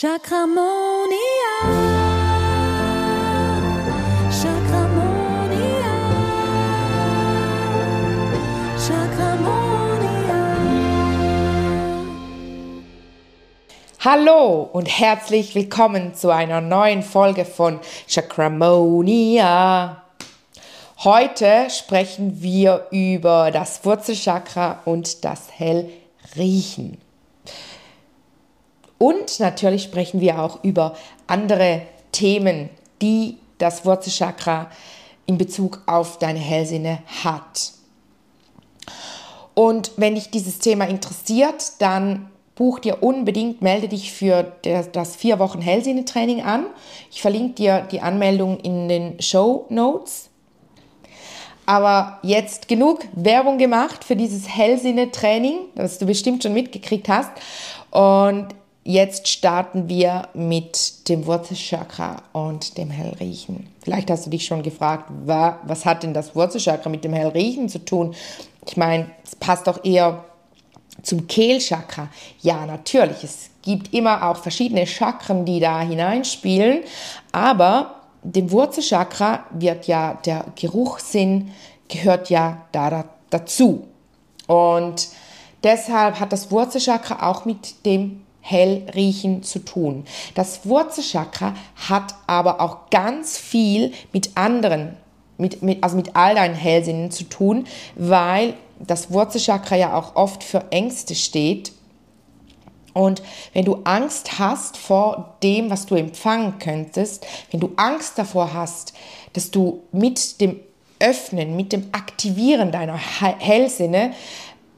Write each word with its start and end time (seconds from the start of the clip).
Chakramonia. 0.00 1.10
Chakramonia. 4.30 5.94
Chakramonia. 8.78 10.38
Hallo 13.98 14.70
und 14.72 14.86
herzlich 14.86 15.56
willkommen 15.56 16.14
zu 16.14 16.30
einer 16.30 16.60
neuen 16.60 17.02
Folge 17.02 17.44
von 17.44 17.80
Chakramonia. 18.06 20.04
Heute 21.02 21.70
sprechen 21.70 22.40
wir 22.40 22.86
über 22.92 23.50
das 23.50 23.84
Wurzelchakra 23.84 24.80
und 24.84 25.24
das 25.24 25.48
Hellriechen. 25.50 27.07
Und 28.98 29.40
natürlich 29.40 29.84
sprechen 29.84 30.20
wir 30.20 30.42
auch 30.42 30.62
über 30.64 30.96
andere 31.26 31.82
Themen, 32.12 32.68
die 33.00 33.38
das 33.58 33.84
Wurzelchakra 33.84 34.70
in 35.26 35.38
Bezug 35.38 35.82
auf 35.86 36.18
deine 36.18 36.38
Hellsinne 36.38 36.98
hat. 37.22 37.72
Und 39.54 39.92
wenn 39.96 40.14
dich 40.14 40.30
dieses 40.30 40.58
Thema 40.58 40.86
interessiert, 40.86 41.72
dann 41.80 42.30
buch 42.54 42.80
dir 42.80 43.02
unbedingt, 43.02 43.62
melde 43.62 43.88
dich 43.88 44.12
für 44.12 44.52
das 44.92 45.16
vier 45.16 45.38
Wochen 45.38 45.60
Hellsinne-Training 45.60 46.42
an. 46.42 46.66
Ich 47.10 47.20
verlinke 47.20 47.54
dir 47.54 47.80
die 47.90 48.00
Anmeldung 48.00 48.58
in 48.60 48.88
den 48.88 49.22
Show 49.22 49.66
Notes. 49.68 50.30
Aber 51.66 52.18
jetzt 52.22 52.66
genug 52.66 53.00
Werbung 53.12 53.58
gemacht 53.58 54.02
für 54.02 54.16
dieses 54.16 54.48
Hellsinne-Training, 54.48 55.58
das 55.74 55.98
du 55.98 56.06
bestimmt 56.06 56.42
schon 56.42 56.54
mitgekriegt 56.54 57.08
hast. 57.08 57.30
Und 57.90 58.48
Jetzt 58.90 59.28
starten 59.28 59.90
wir 59.90 60.28
mit 60.32 61.10
dem 61.10 61.26
Wurzelchakra 61.26 62.22
und 62.32 62.78
dem 62.78 62.88
Hellriechen. 62.88 63.68
Vielleicht 63.82 64.10
hast 64.10 64.24
du 64.24 64.30
dich 64.30 64.46
schon 64.46 64.62
gefragt, 64.62 65.10
was 65.26 65.84
hat 65.84 66.04
denn 66.04 66.14
das 66.14 66.34
Wurzelchakra 66.34 66.88
mit 66.88 67.04
dem 67.04 67.12
Hellriechen 67.12 67.68
zu 67.68 67.84
tun? 67.84 68.14
Ich 68.66 68.78
meine, 68.78 69.10
es 69.22 69.36
passt 69.36 69.66
doch 69.66 69.84
eher 69.84 70.24
zum 71.02 71.26
Kehlchakra. 71.26 72.08
Ja, 72.40 72.64
natürlich, 72.64 73.22
es 73.24 73.50
gibt 73.60 73.92
immer 73.92 74.26
auch 74.26 74.38
verschiedene 74.38 74.86
Chakren, 74.86 75.44
die 75.44 75.60
da 75.60 75.82
hineinspielen, 75.82 76.78
aber 77.30 77.96
dem 78.22 78.50
Wurzelchakra 78.50 79.44
wird 79.50 79.86
ja 79.86 80.14
der 80.24 80.46
Geruchssinn 80.58 81.52
gehört 81.88 82.30
ja 82.30 82.62
da, 82.72 83.04
dazu. 83.28 83.86
Und 84.46 85.08
deshalb 85.62 86.20
hat 86.20 86.32
das 86.32 86.50
Wurzelchakra 86.50 87.28
auch 87.28 87.44
mit 87.44 87.84
dem 87.84 88.22
hell 88.48 88.86
riechen 88.94 89.42
zu 89.42 89.58
tun. 89.58 90.04
Das 90.34 90.66
Wurzelchakra 90.66 91.54
hat 91.88 92.14
aber 92.26 92.60
auch 92.60 92.90
ganz 92.90 93.36
viel 93.36 93.92
mit 94.12 94.36
anderen, 94.36 94.96
mit, 95.36 95.62
mit, 95.62 95.82
also 95.84 95.96
mit 95.96 96.16
all 96.16 96.34
deinen 96.34 96.54
Hellsinnen 96.54 97.10
zu 97.10 97.24
tun, 97.24 97.66
weil 97.94 98.54
das 98.78 99.10
Wurzelchakra 99.10 99.76
ja 99.76 99.94
auch 99.94 100.16
oft 100.16 100.42
für 100.42 100.64
Ängste 100.70 101.14
steht. 101.14 101.72
Und 102.94 103.22
wenn 103.52 103.64
du 103.64 103.80
Angst 103.84 104.38
hast 104.38 104.76
vor 104.76 105.36
dem, 105.42 105.70
was 105.70 105.86
du 105.86 105.94
empfangen 105.94 106.58
könntest, 106.58 107.26
wenn 107.50 107.60
du 107.60 107.72
Angst 107.76 108.18
davor 108.18 108.54
hast, 108.54 108.94
dass 109.34 109.50
du 109.50 109.82
mit 109.92 110.40
dem 110.40 110.58
Öffnen, 111.00 111.54
mit 111.54 111.72
dem 111.72 111.88
Aktivieren 111.92 112.72
deiner 112.72 112.96
Hellsinne 112.96 114.12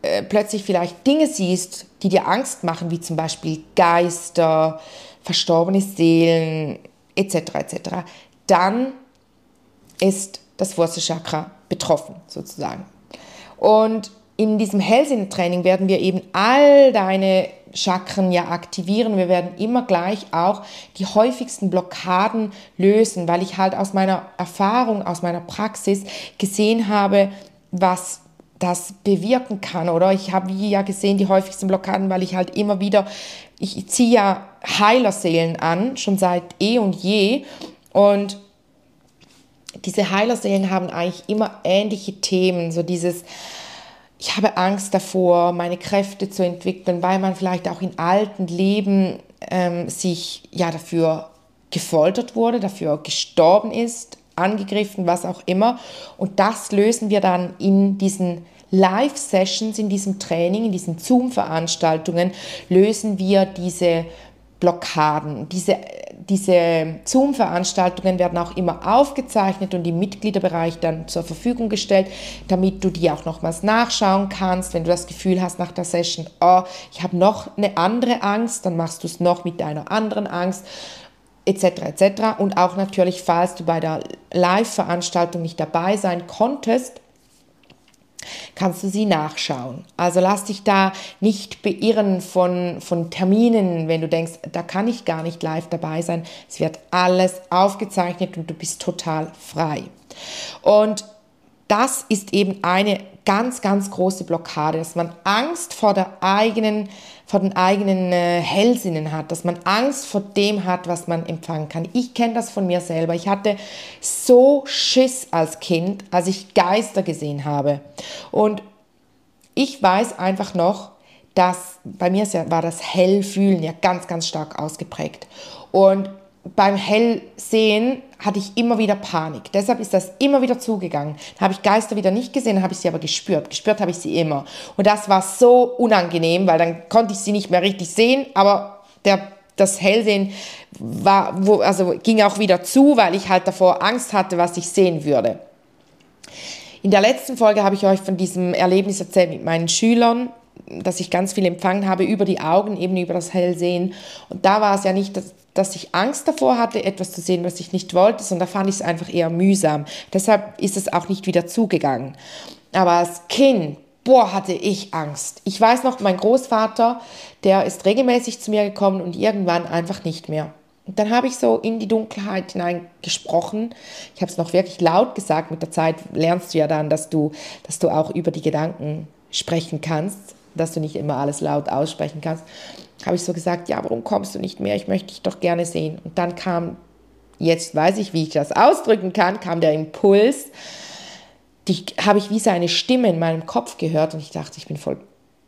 äh, 0.03 0.23
plötzlich 0.23 0.65
vielleicht 0.65 1.07
Dinge 1.07 1.27
siehst, 1.27 1.87
die 2.03 2.09
dir 2.09 2.27
Angst 2.27 2.65
machen, 2.65 2.91
wie 2.91 3.01
zum 3.01 3.17
Beispiel 3.17 3.63
Geister, 3.77 4.81
verstorbene 5.23 5.81
Seelen 5.81 6.79
etc. 7.15 7.35
etc., 7.55 7.81
dann 8.47 8.93
ist 10.01 10.41
das 10.57 10.77
Wurzelchakra 10.77 11.51
betroffen 11.69 12.17
sozusagen. 12.27 12.85
Und 13.59 14.11
in 14.37 14.57
diesem 14.57 14.81
Hellsinn-Training 14.81 15.65
werden 15.65 15.87
wir 15.89 16.01
eben 16.01 16.23
all 16.33 16.93
deine 16.93 17.49
Chakren 17.75 18.33
ja 18.33 18.49
aktivieren. 18.49 19.17
Wir 19.17 19.29
werden 19.29 19.57
immer 19.59 19.83
gleich 19.83 20.27
auch 20.33 20.63
die 20.97 21.07
häufigsten 21.07 21.71
Blockaden 21.71 22.53
lösen, 22.79 23.29
weil 23.29 23.43
ich 23.43 23.59
halt 23.59 23.75
aus 23.75 23.93
meiner 23.93 24.23
Erfahrung, 24.39 25.07
aus 25.07 25.23
meiner 25.23 25.41
Praxis 25.41 26.05
gesehen 26.39 26.89
habe, 26.89 27.31
was 27.71 28.23
das 28.61 28.95
bewirken 29.03 29.61
kann, 29.61 29.89
oder? 29.89 30.13
Ich 30.13 30.33
habe 30.33 30.53
ja 30.53 30.83
gesehen, 30.83 31.19
die 31.19 31.27
häufigsten 31.27 31.67
Blockaden, 31.67 32.09
weil 32.09 32.23
ich 32.23 32.37
halt 32.37 32.57
immer 32.57 32.79
wieder, 32.79 33.07
ich 33.59 33.89
ziehe 33.89 34.15
ja 34.15 34.47
Heilerseelen 34.79 35.57
an, 35.57 35.97
schon 35.97 36.19
seit 36.19 36.45
eh 36.61 36.79
und 36.79 36.95
je. 36.95 37.45
Und 37.93 38.39
diese 39.85 40.11
Heilerseelen 40.11 40.71
haben 40.71 40.91
eigentlich 40.91 41.25
immer 41.27 41.61
ähnliche 41.65 42.21
Themen, 42.21 42.71
so 42.71 42.83
dieses, 42.83 43.25
ich 44.19 44.37
habe 44.37 44.57
Angst 44.57 44.93
davor, 44.93 45.53
meine 45.53 45.79
Kräfte 45.79 46.29
zu 46.29 46.45
entwickeln, 46.45 47.03
weil 47.03 47.19
man 47.19 47.35
vielleicht 47.35 47.67
auch 47.69 47.81
in 47.81 47.99
alten 47.99 48.47
Leben 48.47 49.19
ähm, 49.51 49.89
sich 49.89 50.43
ja 50.51 50.71
dafür 50.71 51.31
gefoltert 51.71 52.37
wurde, 52.37 52.61
dafür 52.61 52.99
gestorben 53.03 53.73
ist, 53.73 54.19
angegriffen, 54.41 55.07
was 55.07 55.25
auch 55.25 55.43
immer. 55.47 55.79
Und 56.17 56.39
das 56.41 56.73
lösen 56.73 57.11
wir 57.11 57.21
dann 57.21 57.55
in 57.59 57.99
diesen 57.99 58.47
Live-Sessions, 58.71 59.79
in 59.79 59.89
diesem 59.89 60.19
Training, 60.19 60.67
in 60.67 60.73
diesen 60.73 60.99
Zoom-Veranstaltungen, 60.99 62.33
lösen 62.69 63.19
wir 63.19 63.45
diese 63.45 64.07
Blockaden. 64.61 65.49
Diese, 65.49 65.79
diese 66.29 67.01
Zoom-Veranstaltungen 67.05 68.19
werden 68.19 68.39
auch 68.39 68.57
immer 68.57 68.87
aufgezeichnet 68.87 69.75
und 69.75 69.87
im 69.87 69.99
Mitgliederbereich 69.99 70.79
dann 70.79 71.09
zur 71.09 71.25
Verfügung 71.25 71.69
gestellt, 71.69 72.07
damit 72.47 72.85
du 72.85 72.91
die 72.91 73.11
auch 73.11 73.25
nochmals 73.25 73.63
nachschauen 73.63 74.29
kannst. 74.29 74.75
Wenn 74.75 74.85
du 74.85 74.91
das 74.91 75.07
Gefühl 75.07 75.43
hast 75.43 75.59
nach 75.59 75.73
der 75.73 75.85
Session, 75.85 76.27
oh, 76.41 76.63
ich 76.93 77.03
habe 77.03 77.17
noch 77.17 77.57
eine 77.57 77.77
andere 77.77 78.23
Angst, 78.23 78.67
dann 78.67 78.77
machst 78.77 79.03
du 79.03 79.09
es 79.09 79.19
noch 79.19 79.45
mit 79.45 79.61
deiner 79.61 79.91
anderen 79.91 80.27
Angst 80.27 80.65
etc. 81.47 81.65
etc. 81.65 82.23
Und 82.39 82.57
auch 82.57 82.77
natürlich, 82.77 83.23
falls 83.23 83.55
du 83.55 83.65
bei 83.65 83.81
der 83.81 84.01
Live-Veranstaltung 84.33 85.43
nicht 85.43 85.59
dabei 85.59 85.97
sein 85.97 86.27
konntest, 86.27 87.01
kannst 88.55 88.83
du 88.83 88.89
sie 88.89 89.07
nachschauen. 89.07 89.85
Also 89.97 90.21
lass 90.21 90.45
dich 90.45 90.63
da 90.63 90.93
nicht 91.21 91.63
beirren 91.63 92.21
von, 92.21 92.81
von 92.81 93.11
Terminen, 93.11 93.89
wenn 93.89 94.01
du 94.01 94.09
denkst, 94.09 94.33
da 94.53 94.63
kann 94.63 94.89
ich 94.89 95.05
gar 95.05 95.23
nicht 95.23 95.43
live 95.43 95.69
dabei 95.69 96.03
sein. 96.03 96.25
Es 96.49 96.61
wird 96.61 96.79
alles 96.91 97.41
aufgezeichnet 97.51 98.37
und 98.37 98.49
du 98.51 98.55
bist 98.55 98.83
total 98.83 99.33
frei. 99.39 99.85
Und 100.63 101.05
das 101.71 102.05
ist 102.09 102.35
eben 102.35 102.59
eine 102.63 102.99
ganz, 103.25 103.61
ganz 103.61 103.91
große 103.91 104.25
Blockade, 104.25 104.79
dass 104.79 104.97
man 104.97 105.15
Angst 105.23 105.73
vor 105.73 105.95
der 105.95 106.21
eigenen, 106.21 106.89
vor 107.27 107.39
den 107.39 107.55
eigenen 107.55 108.13
äh, 108.13 108.41
Hellsinnen 108.41 109.13
hat, 109.13 109.31
dass 109.31 109.45
man 109.45 109.57
Angst 109.63 110.07
vor 110.07 110.21
dem 110.21 110.65
hat, 110.65 110.89
was 110.89 111.07
man 111.07 111.27
empfangen 111.27 111.69
kann. 111.69 111.89
Ich 111.93 112.13
kenne 112.13 112.35
das 112.35 112.51
von 112.51 112.67
mir 112.67 112.81
selber. 112.81 113.15
Ich 113.15 113.29
hatte 113.29 113.57
so 114.01 114.65
Schiss 114.67 115.29
als 115.31 115.61
Kind, 115.61 116.05
als 116.11 116.27
ich 116.27 116.55
Geister 116.55 117.05
gesehen 117.05 117.45
habe. 117.45 117.81
Und 118.33 118.63
ich 119.55 119.81
weiß 119.81 120.19
einfach 120.19 120.55
noch, 120.55 120.91
dass 121.35 121.79
bei 121.85 122.11
mir 122.11 122.27
war 122.49 122.63
das 122.63 122.83
Hellfühlen 122.83 123.63
ja 123.63 123.73
ganz, 123.81 124.09
ganz 124.09 124.27
stark 124.27 124.59
ausgeprägt. 124.59 125.29
Und 125.71 126.11
beim 126.57 126.77
Hellsehen 126.77 128.03
hatte 128.19 128.39
ich 128.39 128.57
immer 128.57 128.79
wieder 128.79 128.95
Panik. 128.95 129.53
Deshalb 129.53 129.81
ist 129.81 129.95
das 129.95 130.13
immer 130.19 130.43
wieder 130.43 130.59
zugegangen. 130.59 131.17
Dann 131.35 131.41
habe 131.41 131.55
ich 131.55 131.63
Geister 131.63 131.97
wieder 131.97 132.11
nicht 132.11 132.33
gesehen, 132.33 132.63
habe 132.63 132.73
ich 132.73 132.79
sie 132.79 132.89
aber 132.89 132.99
gespürt. 132.99 133.51
Gespürt 133.51 133.81
habe 133.81 133.91
ich 133.91 133.99
sie 133.99 134.19
immer. 134.19 134.45
Und 134.77 134.87
das 134.87 135.09
war 135.09 135.23
so 135.23 135.63
unangenehm, 135.63 136.47
weil 136.47 136.59
dann 136.59 136.89
konnte 136.89 137.13
ich 137.13 137.19
sie 137.19 137.33
nicht 137.33 137.51
mehr 137.51 137.63
richtig 137.63 137.89
sehen, 137.89 138.27
aber 138.35 138.81
der, 139.05 139.29
das 139.57 139.81
Hellsehen 139.81 140.33
war, 140.79 141.47
wo, 141.47 141.61
also 141.61 141.95
ging 142.03 142.23
auch 142.23 142.39
wieder 142.39 142.63
zu, 142.63 142.97
weil 142.97 143.15
ich 143.15 143.29
halt 143.29 143.47
davor 143.47 143.83
Angst 143.83 144.13
hatte, 144.13 144.39
was 144.39 144.57
ich 144.57 144.69
sehen 144.69 145.05
würde. 145.05 145.39
In 146.83 146.91
der 146.91 147.03
letzten 147.03 147.37
Folge 147.37 147.63
habe 147.63 147.75
ich 147.75 147.85
euch 147.85 148.01
von 148.01 148.17
diesem 148.17 148.55
Erlebnis 148.55 149.01
erzählt 149.01 149.31
mit 149.31 149.45
meinen 149.45 149.69
Schülern, 149.69 150.31
dass 150.71 151.01
ich 151.01 151.11
ganz 151.11 151.33
viel 151.33 151.47
empfangen 151.47 151.89
habe 151.89 152.05
über 152.05 152.25
die 152.25 152.41
Augen, 152.41 152.77
eben 152.77 152.97
über 152.97 153.15
das 153.15 153.35
Hellsehen. 153.35 153.95
Und 154.29 154.45
da 154.45 154.61
war 154.61 154.75
es 154.75 154.85
ja 154.85 154.93
nicht, 154.93 155.17
dass, 155.17 155.35
dass 155.55 155.75
ich 155.77 155.95
Angst 155.95 156.29
davor 156.29 156.59
hatte, 156.59 156.85
etwas 156.85 157.13
zu 157.13 157.21
sehen, 157.21 157.45
was 157.45 157.61
ich 157.61 157.73
nicht 157.73 157.95
wollte, 157.95 158.23
sondern 158.23 158.47
da 158.47 158.53
fand 158.53 158.69
ich 158.69 158.77
es 158.77 158.83
einfach 158.83 159.13
eher 159.13 159.31
mühsam. 159.31 159.85
Deshalb 160.13 160.61
ist 160.61 160.77
es 160.77 160.93
auch 160.93 161.09
nicht 161.09 161.27
wieder 161.27 161.47
zugegangen. 161.47 162.17
Aber 162.73 162.93
als 162.93 163.23
Kind, 163.29 163.79
boah, 164.05 164.33
hatte 164.33 164.53
ich 164.53 164.95
Angst. 164.95 165.43
Ich 165.45 165.61
weiß 165.61 165.83
noch, 165.83 166.01
mein 166.01 166.17
Großvater, 166.17 167.01
der 167.45 167.65
ist 167.65 167.85
regelmäßig 167.85 168.41
zu 168.41 168.51
mir 168.51 168.65
gekommen 168.65 169.01
und 169.01 169.17
irgendwann 169.17 169.67
einfach 169.67 170.05
nicht 170.05 170.29
mehr. 170.29 170.53
Und 170.87 170.99
dann 170.99 171.11
habe 171.11 171.29
ich 171.29 171.37
so 171.37 171.59
in 171.59 171.79
die 171.79 171.87
Dunkelheit 171.87 172.53
hineingesprochen. 172.53 173.75
Ich 174.15 174.23
habe 174.23 174.33
es 174.33 174.39
noch 174.39 174.53
wirklich 174.53 174.81
laut 174.81 175.15
gesagt. 175.15 175.51
Mit 175.51 175.63
der 175.63 175.71
Zeit 175.71 175.97
lernst 176.13 176.53
du 176.53 176.59
ja 176.59 176.67
dann, 176.67 176.91
dass 176.91 177.09
du, 177.09 177.33
dass 177.65 177.79
du 177.79 177.91
auch 177.91 178.11
über 178.11 178.31
die 178.31 178.43
Gedanken 178.43 179.07
sprechen 179.31 179.81
kannst, 179.81 180.35
dass 180.55 180.73
du 180.73 180.81
nicht 180.81 180.97
immer 180.97 181.17
alles 181.17 181.41
laut 181.41 181.69
aussprechen 181.69 182.21
kannst. 182.21 182.45
habe 183.05 183.17
ich 183.17 183.23
so 183.23 183.33
gesagt, 183.33 183.69
ja, 183.69 183.83
warum 183.83 184.05
kommst 184.05 184.35
du 184.35 184.39
nicht 184.39 184.61
mehr? 184.61 184.77
Ich 184.77 184.89
möchte 184.89 185.09
dich 185.09 185.23
doch 185.23 185.41
gerne 185.41 185.65
sehen. 185.65 185.99
Und 186.05 186.19
dann 186.19 186.35
kam, 186.35 186.77
jetzt 187.39 187.75
weiß 187.75 187.99
ich, 187.99 188.13
wie 188.13 188.25
ich 188.25 188.31
das 188.31 188.53
ausdrücken 188.53 189.13
kann, 189.13 189.41
kam 189.41 189.61
der 189.61 189.73
Impuls, 189.73 190.47
die 191.69 191.85
habe 192.05 192.19
ich 192.19 192.31
wie 192.31 192.39
seine 192.39 192.69
Stimme 192.69 193.09
in 193.09 193.19
meinem 193.19 193.47
Kopf 193.47 193.77
gehört 193.79 194.15
und 194.15 194.21
ich 194.21 194.31
dachte, 194.31 194.59
ich 194.59 194.67
bin 194.67 194.77
voll, 194.77 194.99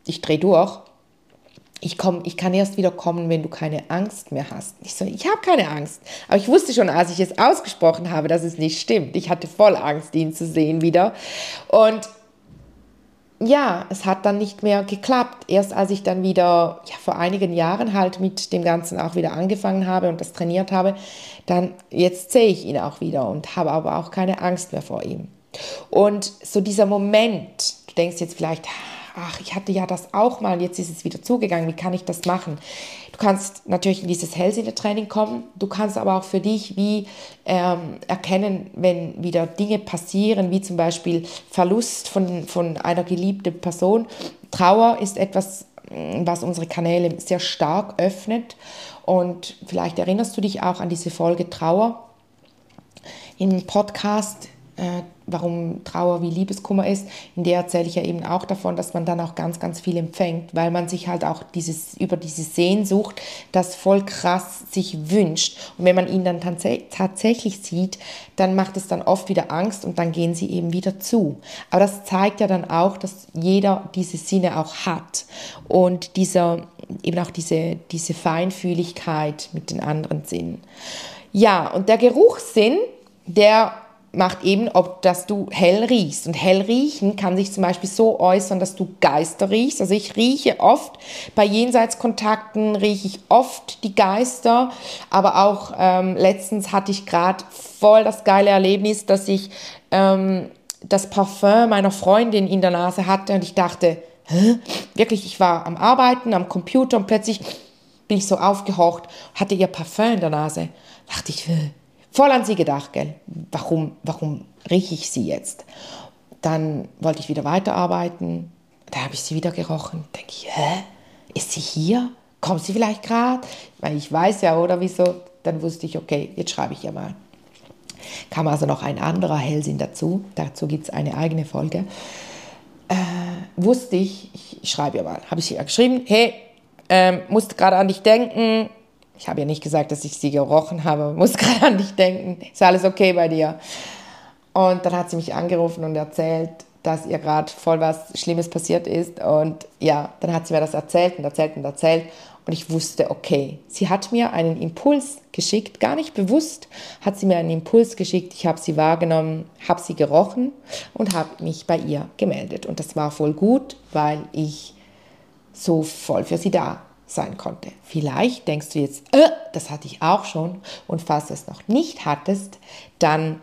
ich 0.05 0.21
drehe 0.21 0.39
durch. 0.39 0.79
Ich, 1.81 1.97
komm, 1.97 2.21
ich 2.23 2.37
kann 2.37 2.53
erst 2.53 2.77
wieder 2.77 2.91
kommen, 2.91 3.29
wenn 3.29 3.43
du 3.43 3.49
keine 3.49 3.89
Angst 3.89 4.31
mehr 4.31 4.49
hast. 4.51 4.77
Ich 4.81 4.93
so, 4.93 5.03
ich 5.03 5.25
habe 5.25 5.41
keine 5.41 5.67
Angst. 5.67 6.01
Aber 6.29 6.37
ich 6.37 6.47
wusste 6.47 6.71
schon, 6.71 6.89
als 6.89 7.11
ich 7.11 7.19
es 7.19 7.37
ausgesprochen 7.37 8.09
habe, 8.09 8.29
dass 8.29 8.43
es 8.43 8.57
nicht 8.57 8.79
stimmt. 8.79 9.17
Ich 9.17 9.29
hatte 9.29 9.47
voll 9.47 9.75
Angst, 9.75 10.15
ihn 10.15 10.31
zu 10.31 10.45
sehen 10.45 10.81
wieder. 10.81 11.13
Und 11.67 12.07
ja, 13.45 13.85
es 13.89 14.05
hat 14.05 14.25
dann 14.25 14.37
nicht 14.37 14.63
mehr 14.63 14.83
geklappt. 14.83 15.45
Erst 15.47 15.73
als 15.73 15.91
ich 15.91 16.03
dann 16.03 16.23
wieder 16.23 16.81
ja, 16.85 16.95
vor 17.03 17.17
einigen 17.17 17.53
Jahren 17.53 17.93
halt 17.93 18.19
mit 18.19 18.53
dem 18.53 18.63
Ganzen 18.63 18.99
auch 18.99 19.15
wieder 19.15 19.33
angefangen 19.33 19.87
habe 19.87 20.09
und 20.09 20.19
das 20.21 20.33
trainiert 20.33 20.71
habe, 20.71 20.95
dann 21.45 21.71
jetzt 21.89 22.31
sehe 22.31 22.47
ich 22.47 22.65
ihn 22.65 22.77
auch 22.77 23.01
wieder 23.01 23.27
und 23.27 23.55
habe 23.55 23.71
aber 23.71 23.97
auch 23.97 24.11
keine 24.11 24.41
Angst 24.41 24.71
mehr 24.71 24.81
vor 24.81 25.03
ihm. 25.03 25.27
Und 25.89 26.31
so 26.43 26.61
dieser 26.61 26.85
Moment, 26.85 27.75
du 27.87 27.93
denkst 27.95 28.19
jetzt 28.19 28.35
vielleicht, 28.35 28.67
ach, 29.15 29.39
ich 29.39 29.55
hatte 29.55 29.71
ja 29.71 29.85
das 29.85 30.13
auch 30.13 30.41
mal 30.41 30.53
und 30.53 30.61
jetzt 30.61 30.79
ist 30.79 30.89
es 30.89 31.05
wieder 31.05 31.21
zugegangen, 31.21 31.67
wie 31.67 31.75
kann 31.75 31.93
ich 31.93 32.05
das 32.05 32.25
machen? 32.25 32.57
Du 33.13 33.19
kannst 33.19 33.69
natürlich 33.69 34.01
in 34.01 34.07
dieses 34.07 34.35
Hellsinne-Training 34.35 35.07
kommen, 35.07 35.43
du 35.55 35.67
kannst 35.67 35.99
aber 35.99 36.15
auch 36.17 36.23
für 36.23 36.39
dich 36.39 36.75
wie 36.75 37.05
ähm, 37.45 37.99
erkennen, 38.07 38.71
wenn 38.73 39.23
wieder 39.23 39.45
Dinge 39.45 39.77
passieren, 39.77 40.49
wie 40.49 40.61
zum 40.61 40.77
Beispiel 40.77 41.23
Verlust 41.51 42.09
von, 42.09 42.47
von 42.47 42.75
einer 42.77 43.03
geliebten 43.03 43.61
Person. 43.61 44.07
Trauer 44.49 44.97
ist 44.99 45.17
etwas, 45.17 45.67
mm, 45.91 46.25
was 46.25 46.43
unsere 46.43 46.65
Kanäle 46.65 47.19
sehr 47.19 47.39
stark 47.39 48.01
öffnet. 48.01 48.55
Und 49.05 49.57
vielleicht 49.67 49.99
erinnerst 49.99 50.35
du 50.35 50.41
dich 50.41 50.63
auch 50.63 50.79
an 50.79 50.89
diese 50.89 51.11
Folge 51.11 51.47
Trauer. 51.51 52.09
Im 53.37 53.67
Podcast 53.67 54.49
äh, 54.75 55.03
warum 55.25 55.83
Trauer 55.83 56.21
wie 56.21 56.29
Liebeskummer 56.29 56.87
ist, 56.87 57.07
in 57.35 57.43
der 57.43 57.57
erzähle 57.57 57.87
ich 57.87 57.95
ja 57.95 58.03
eben 58.03 58.25
auch 58.25 58.45
davon, 58.45 58.75
dass 58.75 58.93
man 58.93 59.05
dann 59.05 59.19
auch 59.19 59.35
ganz, 59.35 59.59
ganz 59.59 59.79
viel 59.79 59.97
empfängt, 59.97 60.53
weil 60.53 60.71
man 60.71 60.89
sich 60.89 61.07
halt 61.07 61.23
auch 61.23 61.43
dieses, 61.43 61.95
über 61.97 62.17
diese 62.17 62.43
Sehnsucht, 62.43 63.21
das 63.51 63.75
voll 63.75 64.03
krass 64.03 64.63
sich 64.71 65.11
wünscht. 65.11 65.57
Und 65.77 65.85
wenn 65.85 65.95
man 65.95 66.07
ihn 66.07 66.25
dann 66.25 66.41
tats 66.41 66.63
tatsächlich 66.89 67.59
sieht, 67.59 67.99
dann 68.35 68.55
macht 68.55 68.77
es 68.77 68.87
dann 68.87 69.01
oft 69.01 69.29
wieder 69.29 69.51
Angst 69.51 69.85
und 69.85 69.99
dann 69.99 70.11
gehen 70.11 70.33
sie 70.33 70.49
eben 70.49 70.73
wieder 70.73 70.99
zu. 70.99 71.37
Aber 71.69 71.81
das 71.81 72.03
zeigt 72.05 72.39
ja 72.39 72.47
dann 72.47 72.69
auch, 72.69 72.97
dass 72.97 73.27
jeder 73.33 73.89
diese 73.95 74.17
Sinne 74.17 74.57
auch 74.57 74.73
hat 74.85 75.25
und 75.67 76.15
dieser, 76.15 76.67
eben 77.03 77.19
auch 77.19 77.31
diese, 77.31 77.77
diese 77.91 78.13
Feinfühligkeit 78.13 79.49
mit 79.53 79.71
den 79.71 79.81
anderen 79.81 80.25
Sinnen. 80.25 80.61
Ja, 81.31 81.71
und 81.71 81.89
der 81.89 81.97
Geruchssinn, 81.97 82.77
der 83.25 83.73
macht 84.15 84.43
eben, 84.43 84.69
ob 84.69 85.01
dass 85.01 85.25
du 85.25 85.47
hell 85.51 85.83
riechst. 85.85 86.27
Und 86.27 86.35
hell 86.35 86.61
riechen 86.61 87.15
kann 87.15 87.35
sich 87.35 87.51
zum 87.51 87.63
Beispiel 87.63 87.89
so 87.89 88.19
äußern, 88.19 88.59
dass 88.59 88.75
du 88.75 88.95
Geister 89.01 89.49
riechst. 89.49 89.81
Also 89.81 89.93
ich 89.93 90.15
rieche 90.15 90.59
oft, 90.59 90.93
bei 91.35 91.43
Jenseitskontakten 91.43 92.75
rieche 92.75 93.07
ich 93.07 93.19
oft 93.29 93.83
die 93.83 93.95
Geister, 93.95 94.71
aber 95.09 95.43
auch 95.43 95.73
ähm, 95.77 96.15
letztens 96.15 96.71
hatte 96.71 96.91
ich 96.91 97.07
gerade 97.07 97.43
voll 97.49 98.03
das 98.03 98.23
geile 98.23 98.51
Erlebnis, 98.51 99.07
dass 99.07 99.27
ich 99.27 99.49
ähm, 99.89 100.51
das 100.83 101.09
Parfum 101.09 101.69
meiner 101.69 101.91
Freundin 101.91 102.47
in 102.47 102.61
der 102.61 102.71
Nase 102.71 103.07
hatte 103.07 103.33
und 103.33 103.43
ich 103.43 103.55
dachte, 103.55 103.97
Hä? 104.25 104.59
wirklich, 104.93 105.25
ich 105.25 105.39
war 105.39 105.65
am 105.65 105.75
Arbeiten, 105.75 106.33
am 106.33 106.47
Computer 106.47 106.97
und 106.97 107.07
plötzlich 107.07 107.39
bin 108.07 108.17
ich 108.17 108.27
so 108.27 108.37
aufgehorcht, 108.37 109.05
hatte 109.33 109.55
ihr 109.55 109.67
Parfum 109.67 110.13
in 110.13 110.19
der 110.19 110.29
Nase. 110.29 110.69
Dachte 111.07 111.31
ich, 111.31 111.47
Hä? 111.47 111.71
Voll 112.13 112.31
an 112.31 112.45
sie 112.45 112.55
gedacht, 112.55 112.93
gell? 112.93 113.15
Warum, 113.51 113.97
warum 114.03 114.45
rieche 114.69 114.93
ich 114.93 115.09
sie 115.09 115.25
jetzt? 115.25 115.65
Dann 116.41 116.87
wollte 116.99 117.19
ich 117.19 117.29
wieder 117.29 117.43
weiterarbeiten. 117.43 118.51
Da 118.91 119.01
habe 119.01 119.13
ich 119.13 119.21
sie 119.21 119.35
wieder 119.35 119.51
gerochen. 119.51 120.05
Denke 120.15 120.29
ich, 120.29 120.47
hä? 120.49 120.83
Ist 121.33 121.51
sie 121.51 121.59
hier? 121.59 122.09
Kommt 122.39 122.63
sie 122.63 122.73
vielleicht 122.73 123.03
gerade? 123.03 123.41
Weil 123.79 123.97
ich 123.97 124.11
weiß 124.11 124.41
ja, 124.41 124.57
oder 124.57 124.79
wieso? 124.79 125.21
Dann 125.43 125.61
wusste 125.61 125.85
ich, 125.85 125.97
okay, 125.97 126.31
jetzt 126.35 126.51
schreibe 126.51 126.73
ich 126.73 126.83
ja 126.83 126.91
mal. 126.91 127.15
Kam 128.29 128.47
also 128.47 128.65
noch 128.65 128.83
ein 128.83 128.99
anderer 128.99 129.37
Hellsinn 129.37 129.77
dazu. 129.77 130.25
Dazu 130.35 130.67
gibt 130.67 130.83
es 130.83 130.89
eine 130.89 131.17
eigene 131.17 131.45
Folge. 131.45 131.85
Äh, 132.89 132.95
wusste 133.55 133.95
ich, 133.95 134.29
ich 134.61 134.69
schreibe 134.69 134.97
ja 134.97 135.03
mal, 135.03 135.21
habe 135.29 135.39
ich 135.39 135.51
ihr 135.51 135.63
geschrieben, 135.63 136.01
hey, 136.05 136.33
ähm, 136.89 137.21
musste 137.29 137.55
gerade 137.55 137.77
an 137.77 137.87
dich 137.87 138.01
denken, 138.01 138.69
ich 139.23 139.29
habe 139.29 139.39
ja 139.39 139.45
nicht 139.45 139.63
gesagt, 139.63 139.93
dass 139.93 140.03
ich 140.03 140.17
sie 140.17 140.31
gerochen 140.31 140.83
habe, 140.83 141.13
muss 141.17 141.37
gerade 141.37 141.65
an 141.65 141.77
dich 141.77 141.95
denken, 141.95 142.45
ist 142.51 142.61
alles 142.61 142.83
okay 142.83 143.13
bei 143.13 143.29
dir? 143.29 143.57
Und 144.51 144.85
dann 144.85 144.93
hat 144.93 145.09
sie 145.09 145.15
mich 145.15 145.33
angerufen 145.33 145.85
und 145.85 145.95
erzählt, 145.95 146.49
dass 146.83 147.05
ihr 147.05 147.19
gerade 147.19 147.49
voll 147.49 147.79
was 147.79 148.19
Schlimmes 148.19 148.49
passiert 148.49 148.85
ist. 148.85 149.23
Und 149.23 149.65
ja, 149.79 150.09
dann 150.19 150.33
hat 150.33 150.45
sie 150.45 150.53
mir 150.53 150.59
das 150.59 150.73
erzählt 150.73 151.17
und 151.17 151.23
erzählt 151.23 151.55
und 151.55 151.63
erzählt. 151.63 152.03
Und 152.45 152.51
ich 152.51 152.69
wusste, 152.69 153.09
okay, 153.09 153.59
sie 153.69 153.87
hat 153.87 154.11
mir 154.11 154.33
einen 154.33 154.61
Impuls 154.61 155.19
geschickt, 155.31 155.79
gar 155.79 155.95
nicht 155.95 156.13
bewusst 156.13 156.67
hat 156.99 157.17
sie 157.17 157.25
mir 157.25 157.37
einen 157.37 157.49
Impuls 157.49 157.95
geschickt. 157.95 158.33
Ich 158.33 158.45
habe 158.45 158.59
sie 158.59 158.75
wahrgenommen, 158.75 159.49
habe 159.65 159.79
sie 159.79 159.95
gerochen 159.95 160.51
und 160.93 161.15
habe 161.15 161.41
mich 161.41 161.65
bei 161.65 161.77
ihr 161.77 162.09
gemeldet. 162.17 162.65
Und 162.65 162.81
das 162.81 162.97
war 162.97 163.09
voll 163.09 163.31
gut, 163.31 163.77
weil 163.93 164.19
ich 164.33 164.73
so 165.53 165.81
voll 165.81 166.25
für 166.25 166.37
sie 166.37 166.51
da 166.51 166.81
sein 167.15 167.37
konnte. 167.37 167.71
Vielleicht 167.83 168.47
denkst 168.47 168.69
du 168.69 168.79
jetzt, 168.79 169.03
äh, 169.13 169.29
das 169.53 169.69
hatte 169.69 169.87
ich 169.87 170.01
auch 170.01 170.25
schon. 170.25 170.61
Und 170.87 171.01
falls 171.01 171.27
du 171.27 171.33
es 171.33 171.47
noch 171.47 171.67
nicht 171.67 172.05
hattest, 172.05 172.59
dann 172.99 173.41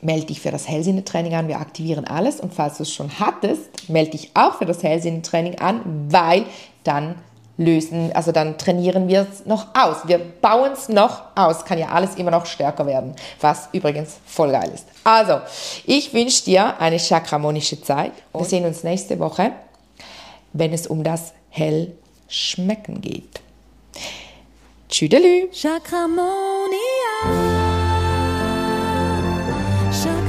melde 0.00 0.26
dich 0.26 0.40
für 0.40 0.50
das 0.50 0.68
Hellsinnetraining 0.68 1.34
an. 1.34 1.48
Wir 1.48 1.60
aktivieren 1.60 2.04
alles. 2.04 2.40
Und 2.40 2.54
falls 2.54 2.76
du 2.76 2.84
es 2.84 2.92
schon 2.92 3.18
hattest, 3.18 3.88
melde 3.88 4.12
dich 4.12 4.30
auch 4.34 4.54
für 4.54 4.66
das 4.66 4.82
Hellsinnetraining 4.82 5.58
an, 5.58 6.06
weil 6.10 6.44
dann 6.84 7.16
lösen, 7.58 8.12
also 8.14 8.30
dann 8.32 8.56
trainieren 8.56 9.08
wir 9.08 9.26
es 9.30 9.44
noch 9.44 9.66
aus. 9.74 10.06
Wir 10.06 10.18
bauen 10.18 10.72
es 10.72 10.88
noch 10.88 11.22
aus. 11.34 11.64
Kann 11.64 11.78
ja 11.78 11.88
alles 11.88 12.14
immer 12.14 12.30
noch 12.30 12.46
stärker 12.46 12.86
werden, 12.86 13.14
was 13.40 13.68
übrigens 13.72 14.16
voll 14.24 14.52
geil 14.52 14.70
ist. 14.72 14.86
Also, 15.04 15.40
ich 15.84 16.14
wünsche 16.14 16.44
dir 16.44 16.80
eine 16.80 16.98
chakramonische 16.98 17.82
Zeit. 17.82 18.12
Wir 18.32 18.44
sehen 18.44 18.64
uns 18.64 18.84
nächste 18.84 19.18
Woche, 19.18 19.52
wenn 20.52 20.72
es 20.72 20.86
um 20.86 21.02
das 21.02 21.34
Hell 21.50 21.92
Schmecken 22.28 23.00
geht. 23.00 23.40
Tschüdelü. 24.88 25.50
Chakramonia. 25.52 26.28
Chakramonia. 29.90 30.27